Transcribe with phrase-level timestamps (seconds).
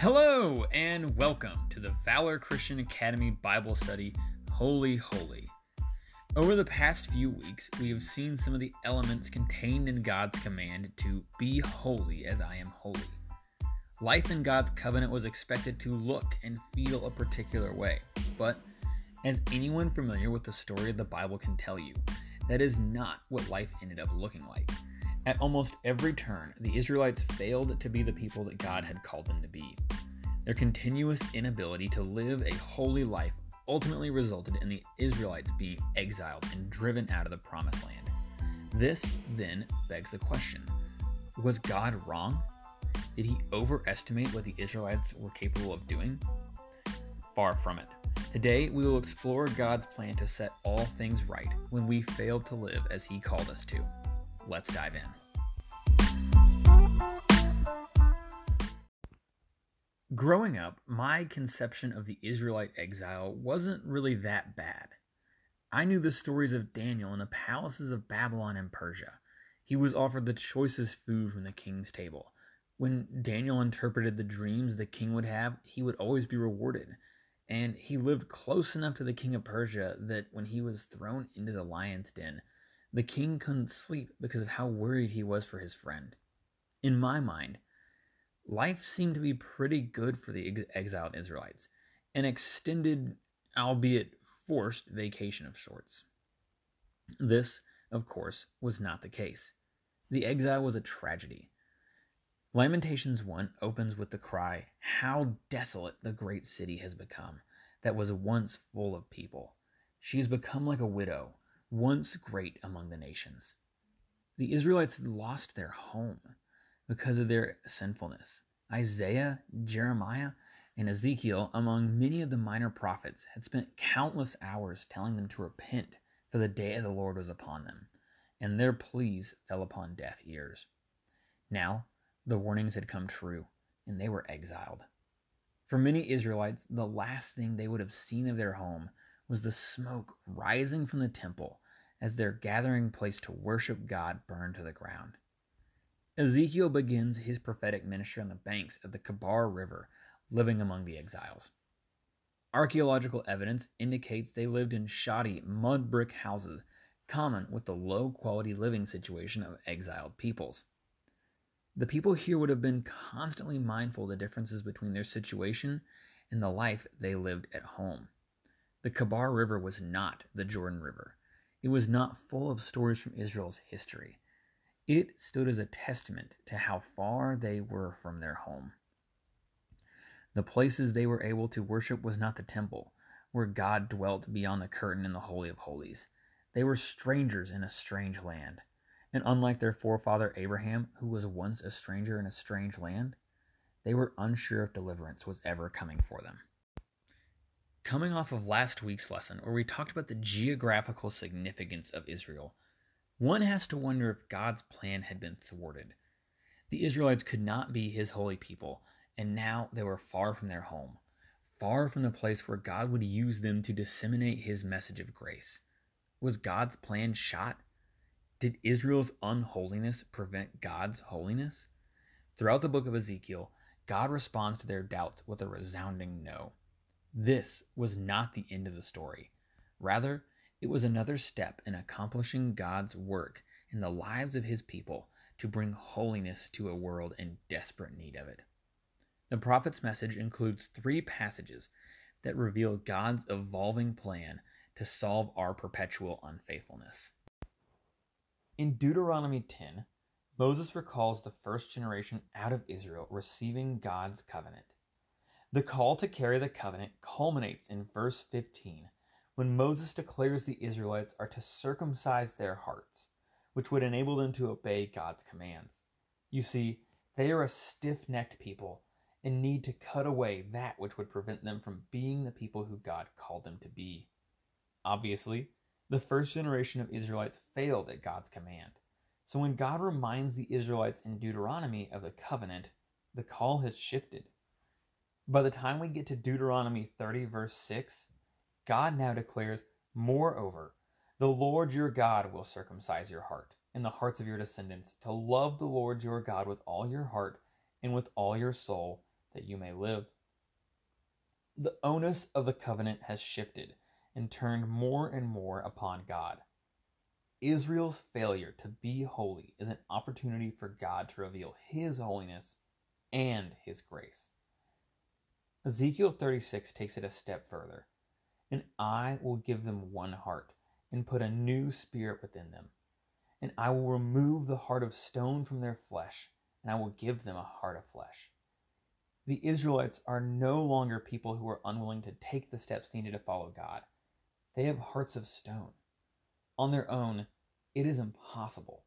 [0.00, 4.14] Hello, and welcome to the Valor Christian Academy Bible Study
[4.48, 5.48] Holy Holy.
[6.36, 10.38] Over the past few weeks, we have seen some of the elements contained in God's
[10.38, 13.00] command to be holy as I am holy.
[14.00, 17.98] Life in God's covenant was expected to look and feel a particular way,
[18.38, 18.60] but
[19.24, 21.94] as anyone familiar with the story of the Bible can tell you,
[22.48, 24.70] that is not what life ended up looking like.
[25.26, 29.26] At almost every turn, the Israelites failed to be the people that God had called
[29.26, 29.76] them to be.
[30.48, 33.34] Their continuous inability to live a holy life
[33.68, 38.10] ultimately resulted in the Israelites being exiled and driven out of the promised land.
[38.72, 39.04] This
[39.36, 40.64] then begs the question
[41.42, 42.42] Was God wrong?
[43.14, 46.18] Did he overestimate what the Israelites were capable of doing?
[47.36, 47.88] Far from it.
[48.32, 52.54] Today, we will explore God's plan to set all things right when we failed to
[52.54, 53.84] live as He called us to.
[54.46, 55.27] Let's dive in.
[60.14, 64.88] Growing up, my conception of the Israelite exile wasn't really that bad.
[65.70, 69.20] I knew the stories of Daniel in the palaces of Babylon and Persia.
[69.64, 72.32] He was offered the choicest food from the king's table.
[72.78, 76.88] When Daniel interpreted the dreams the king would have, he would always be rewarded.
[77.50, 81.28] And he lived close enough to the king of Persia that when he was thrown
[81.36, 82.40] into the lion's den,
[82.94, 86.16] the king couldn't sleep because of how worried he was for his friend.
[86.82, 87.58] In my mind,
[88.50, 91.68] life seemed to be pretty good for the ex- exiled Israelites,
[92.14, 93.14] an extended,
[93.56, 94.12] albeit
[94.46, 96.04] forced, vacation of sorts.
[97.18, 97.60] This,
[97.92, 99.52] of course, was not the case.
[100.10, 101.50] The exile was a tragedy.
[102.54, 107.42] Lamentations 1 opens with the cry, How desolate the great city has become,
[107.82, 109.56] that was once full of people.
[110.00, 111.34] She has become like a widow,
[111.70, 113.54] once great among the nations.
[114.38, 116.20] The Israelites had lost their home
[116.88, 118.42] because of their sinfulness.
[118.72, 120.30] Isaiah, Jeremiah,
[120.78, 125.42] and Ezekiel, among many of the minor prophets, had spent countless hours telling them to
[125.42, 125.88] repent,
[126.30, 127.86] for the day of the Lord was upon them,
[128.40, 130.66] and their pleas fell upon deaf ears.
[131.50, 131.84] Now
[132.26, 133.46] the warnings had come true,
[133.86, 134.82] and they were exiled.
[135.66, 138.88] For many Israelites, the last thing they would have seen of their home
[139.28, 141.60] was the smoke rising from the temple
[142.00, 145.12] as their gathering place to worship God burned to the ground.
[146.18, 149.88] Ezekiel begins his prophetic ministry on the banks of the Kebar River,
[150.32, 151.48] living among the exiles.
[152.52, 156.60] Archaeological evidence indicates they lived in shoddy mud brick houses,
[157.06, 160.64] common with the low quality living situation of exiled peoples.
[161.76, 165.82] The people here would have been constantly mindful of the differences between their situation
[166.32, 168.08] and the life they lived at home.
[168.82, 171.14] The Kebar River was not the Jordan River.
[171.62, 174.18] It was not full of stories from Israel's history.
[174.88, 178.72] It stood as a testament to how far they were from their home.
[180.32, 182.94] The places they were able to worship was not the temple,
[183.30, 186.06] where God dwelt beyond the curtain in the Holy of Holies.
[186.54, 188.62] They were strangers in a strange land.
[189.12, 193.14] And unlike their forefather Abraham, who was once a stranger in a strange land,
[193.84, 196.40] they were unsure if deliverance was ever coming for them.
[197.84, 202.54] Coming off of last week's lesson, where we talked about the geographical significance of Israel,
[203.18, 205.94] one has to wonder if God's plan had been thwarted.
[206.70, 208.82] The Israelites could not be his holy people,
[209.16, 210.98] and now they were far from their home,
[211.58, 215.58] far from the place where God would use them to disseminate his message of grace.
[216.20, 217.56] Was God's plan shot?
[218.38, 221.66] Did Israel's unholiness prevent God's holiness?
[222.36, 223.50] Throughout the book of Ezekiel,
[223.86, 226.52] God responds to their doubts with a resounding no.
[227.12, 229.32] This was not the end of the story.
[229.80, 230.24] Rather,
[230.60, 235.08] it was another step in accomplishing God's work in the lives of his people
[235.38, 238.42] to bring holiness to a world in desperate need of it.
[239.28, 241.68] The prophet's message includes three passages
[242.22, 244.40] that reveal God's evolving plan
[244.74, 247.12] to solve our perpetual unfaithfulness.
[248.56, 249.84] In Deuteronomy 10,
[250.38, 254.66] Moses recalls the first generation out of Israel receiving God's covenant.
[255.52, 258.88] The call to carry the covenant culminates in verse 15
[259.38, 263.10] when Moses declares the Israelites are to circumcise their hearts,
[263.52, 265.84] which would enable them to obey God's commands.
[266.32, 266.80] You see,
[267.16, 268.82] they are a stiff necked people
[269.22, 272.78] and need to cut away that which would prevent them from being the people who
[272.78, 274.08] God called them to be.
[274.84, 275.50] Obviously,
[275.88, 278.72] the first generation of Israelites failed at God's command.
[279.28, 282.72] So when God reminds the Israelites in Deuteronomy of the covenant,
[283.14, 284.24] the call has shifted.
[285.28, 288.08] By the time we get to Deuteronomy 30, verse 6,
[288.68, 289.62] God now declares,
[289.94, 290.74] Moreover,
[291.18, 295.10] the Lord your God will circumcise your heart and the hearts of your descendants to
[295.10, 297.40] love the Lord your God with all your heart
[297.82, 299.02] and with all your soul,
[299.34, 300.04] that you may live.
[301.56, 303.74] The onus of the covenant has shifted
[304.14, 306.36] and turned more and more upon God.
[307.40, 312.54] Israel's failure to be holy is an opportunity for God to reveal His holiness
[313.14, 314.28] and His grace.
[315.64, 317.86] Ezekiel 36 takes it a step further.
[318.50, 320.52] And I will give them one heart
[320.90, 322.66] and put a new spirit within them.
[323.42, 326.30] And I will remove the heart of stone from their flesh,
[326.62, 328.30] and I will give them a heart of flesh.
[329.26, 333.18] The Israelites are no longer people who are unwilling to take the steps needed to
[333.18, 333.82] follow God.
[334.56, 335.72] They have hearts of stone.
[336.58, 337.26] On their own,
[337.74, 338.82] it is impossible.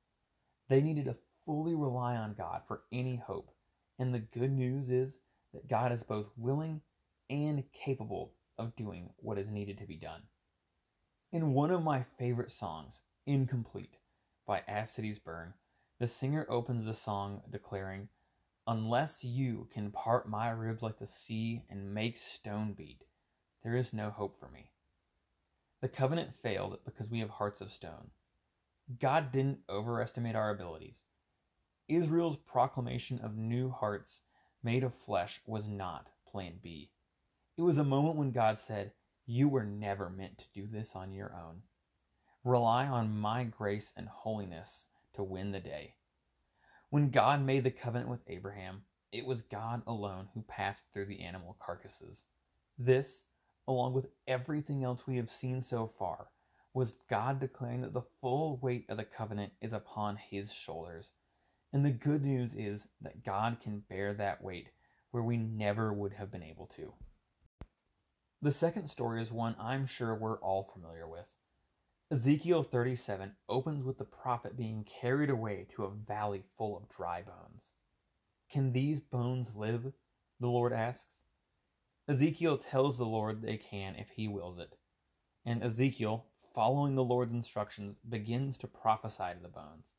[0.68, 3.52] They needed to fully rely on God for any hope.
[4.00, 5.20] And the good news is
[5.54, 6.82] that God is both willing
[7.30, 10.22] and capable of doing what is needed to be done.
[11.32, 13.98] In one of my favorite songs, Incomplete,
[14.46, 15.54] by As Cities Burn,
[16.00, 18.08] the singer opens the song declaring,
[18.68, 23.04] Unless you can part my ribs like the sea and make stone beat,
[23.64, 24.70] there is no hope for me.
[25.82, 28.12] The covenant failed because we have hearts of stone.
[29.00, 31.02] God didn't overestimate our abilities.
[31.88, 34.22] Israel's proclamation of new hearts
[34.64, 36.92] made of flesh was not plan B.
[37.58, 38.94] It was a moment when God said,
[39.26, 41.64] You were never meant to do this on your own.
[42.44, 45.96] Rely on my grace and holiness to win the day.
[46.90, 51.22] When God made the covenant with Abraham, it was God alone who passed through the
[51.22, 52.24] animal carcasses.
[52.78, 53.24] This,
[53.68, 56.28] along with everything else we have seen so far,
[56.74, 61.12] was God declaring that the full weight of the covenant is upon his shoulders
[61.74, 64.68] and the good news is that God can bear that weight
[65.12, 66.94] where we never would have been able to.
[68.44, 71.28] The second story is one I'm sure we're all familiar with.
[72.10, 77.22] Ezekiel 37 opens with the prophet being carried away to a valley full of dry
[77.22, 77.72] bones.
[78.50, 79.94] Can these bones live?
[80.40, 81.22] The Lord asks.
[82.08, 84.76] Ezekiel tells the Lord they can if he wills it.
[85.46, 89.94] And Ezekiel, following the Lord's instructions, begins to prophesy to the bones.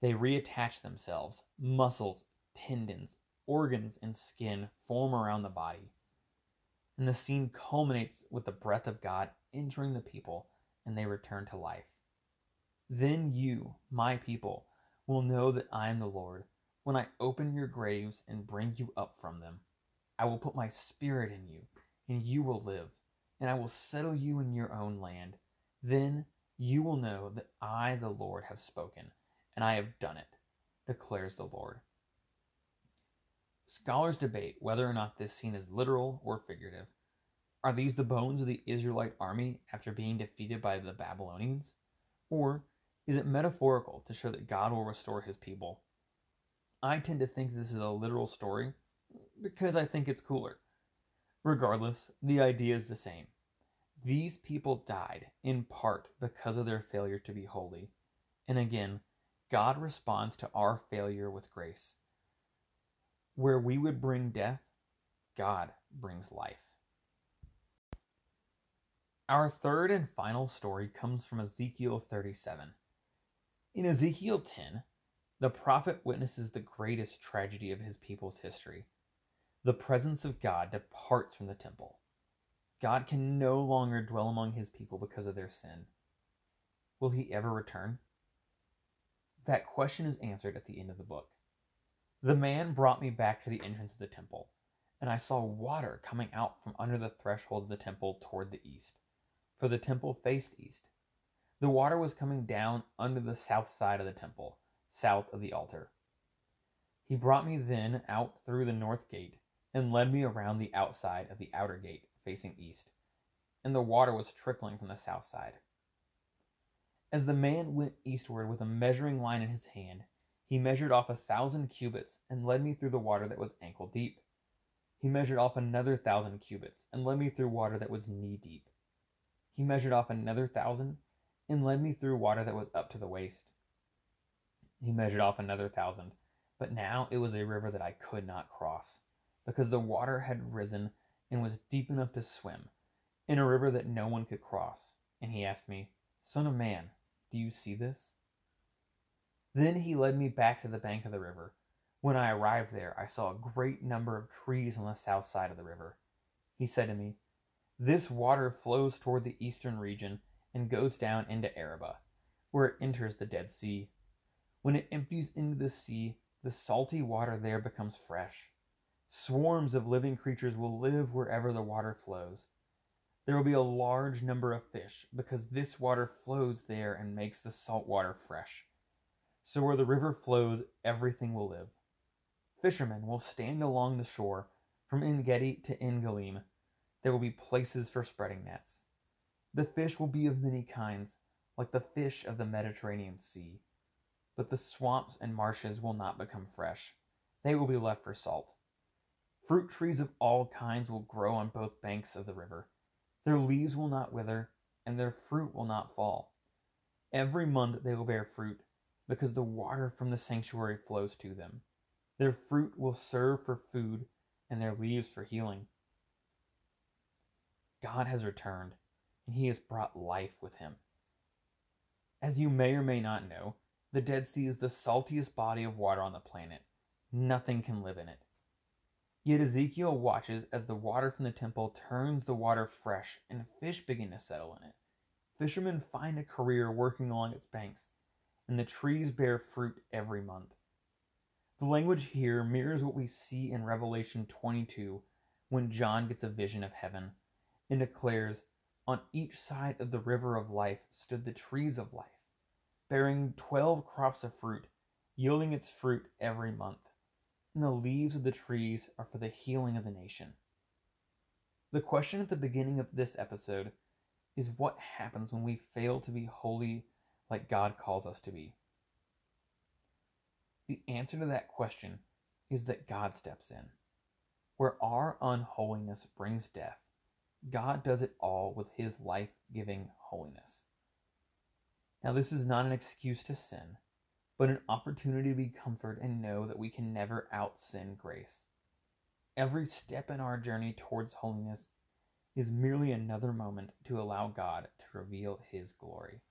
[0.00, 1.42] They reattach themselves.
[1.58, 2.24] Muscles,
[2.56, 5.92] tendons, organs, and skin form around the body.
[6.98, 10.46] And the scene culminates with the breath of God entering the people,
[10.86, 11.84] and they return to life.
[12.90, 14.66] Then you, my people,
[15.06, 16.44] will know that I am the Lord
[16.84, 19.60] when I open your graves and bring you up from them.
[20.18, 21.60] I will put my spirit in you,
[22.08, 22.88] and you will live,
[23.40, 25.36] and I will settle you in your own land.
[25.82, 26.26] Then
[26.58, 29.10] you will know that I, the Lord, have spoken
[29.56, 30.28] and I have done it,
[30.86, 31.80] declares the Lord.
[33.74, 36.88] Scholars debate whether or not this scene is literal or figurative.
[37.64, 41.72] Are these the bones of the Israelite army after being defeated by the Babylonians?
[42.28, 42.62] Or
[43.06, 45.80] is it metaphorical to show that God will restore his people?
[46.82, 48.74] I tend to think this is a literal story
[49.40, 50.58] because I think it's cooler.
[51.42, 53.26] Regardless, the idea is the same.
[54.04, 57.88] These people died in part because of their failure to be holy.
[58.48, 59.00] And again,
[59.50, 61.96] God responds to our failure with grace.
[63.34, 64.60] Where we would bring death,
[65.36, 66.56] God brings life.
[69.28, 72.74] Our third and final story comes from Ezekiel 37.
[73.74, 74.82] In Ezekiel 10,
[75.40, 78.84] the prophet witnesses the greatest tragedy of his people's history.
[79.64, 81.98] The presence of God departs from the temple.
[82.82, 85.86] God can no longer dwell among his people because of their sin.
[87.00, 87.98] Will he ever return?
[89.46, 91.28] That question is answered at the end of the book.
[92.24, 94.48] The man brought me back to the entrance of the temple,
[95.00, 98.60] and I saw water coming out from under the threshold of the temple toward the
[98.62, 98.92] east,
[99.58, 100.86] for the temple faced east.
[101.58, 104.56] The water was coming down under the south side of the temple,
[104.92, 105.90] south of the altar.
[107.08, 109.40] He brought me then out through the north gate
[109.74, 112.92] and led me around the outside of the outer gate facing east,
[113.64, 115.54] and the water was trickling from the south side.
[117.10, 120.04] As the man went eastward with a measuring line in his hand,
[120.52, 123.86] he measured off a thousand cubits and led me through the water that was ankle
[123.86, 124.20] deep.
[124.98, 128.66] He measured off another thousand cubits and led me through water that was knee deep.
[129.56, 130.98] He measured off another thousand
[131.48, 133.44] and led me through water that was up to the waist.
[134.84, 136.12] He measured off another thousand,
[136.58, 138.98] but now it was a river that I could not cross,
[139.46, 140.90] because the water had risen
[141.30, 142.68] and was deep enough to swim,
[143.26, 144.82] in a river that no one could cross.
[145.22, 145.88] And he asked me,
[146.22, 146.90] Son of man,
[147.30, 148.10] do you see this?
[149.54, 151.52] Then he led me back to the bank of the river.
[152.00, 155.50] When I arrived there, I saw a great number of trees on the south side
[155.50, 155.98] of the river.
[156.58, 157.16] He said to me,
[157.78, 160.22] This water flows toward the eastern region
[160.54, 161.98] and goes down into Arabah,
[162.50, 163.90] where it enters the Dead Sea.
[164.62, 168.50] When it empties into the sea, the salty water there becomes fresh.
[169.10, 172.46] Swarms of living creatures will live wherever the water flows.
[173.26, 177.42] There will be a large number of fish because this water flows there and makes
[177.42, 178.64] the salt water fresh.
[179.44, 181.68] So where the river flows, everything will live.
[182.60, 184.48] Fishermen will stand along the shore
[184.88, 186.42] from En Gedi to En Eglaim.
[187.02, 188.80] There will be places for spreading nets.
[189.54, 191.10] The fish will be of many kinds,
[191.58, 193.60] like the fish of the Mediterranean Sea.
[194.36, 196.94] But the swamps and marshes will not become fresh.
[197.42, 198.48] They will be left for salt.
[199.48, 202.68] Fruit trees of all kinds will grow on both banks of the river.
[203.24, 204.50] Their leaves will not wither,
[204.86, 206.32] and their fruit will not fall.
[207.12, 208.60] Every month they will bear fruit,
[209.08, 211.60] because the water from the sanctuary flows to them.
[212.18, 214.04] Their fruit will serve for food,
[214.50, 215.66] and their leaves for healing.
[217.82, 218.72] God has returned,
[219.26, 220.76] and he has brought life with him.
[222.22, 223.56] As you may or may not know,
[223.92, 226.62] the Dead Sea is the saltiest body of water on the planet.
[227.10, 228.20] Nothing can live in it.
[229.24, 233.84] Yet Ezekiel watches as the water from the temple turns the water fresh and fish
[233.86, 234.74] begin to settle in it.
[235.38, 237.86] Fishermen find a career working along its banks,
[238.52, 240.52] and the trees bear fruit every month.
[241.58, 245.00] The language here mirrors what we see in Revelation 22
[245.48, 247.12] when John gets a vision of heaven
[247.70, 248.42] and declares,
[248.86, 252.04] On each side of the river of life stood the trees of life,
[252.90, 254.66] bearing twelve crops of fruit,
[255.16, 256.76] yielding its fruit every month
[257.54, 260.34] and the leaves of the trees are for the healing of the nation.
[261.72, 263.72] The question at the beginning of this episode
[264.36, 266.84] is what happens when we fail to be holy
[267.32, 268.54] like God calls us to be?
[270.68, 271.98] The answer to that question
[272.48, 273.68] is that God steps in.
[274.58, 276.78] Where our unholiness brings death,
[277.50, 280.62] God does it all with his life giving holiness.
[282.04, 283.76] Now, this is not an excuse to sin
[284.42, 288.38] but an opportunity to be comforted and know that we can never out sin grace.
[289.36, 291.62] Every step in our journey towards holiness
[292.34, 296.22] is merely another moment to allow God to reveal His glory.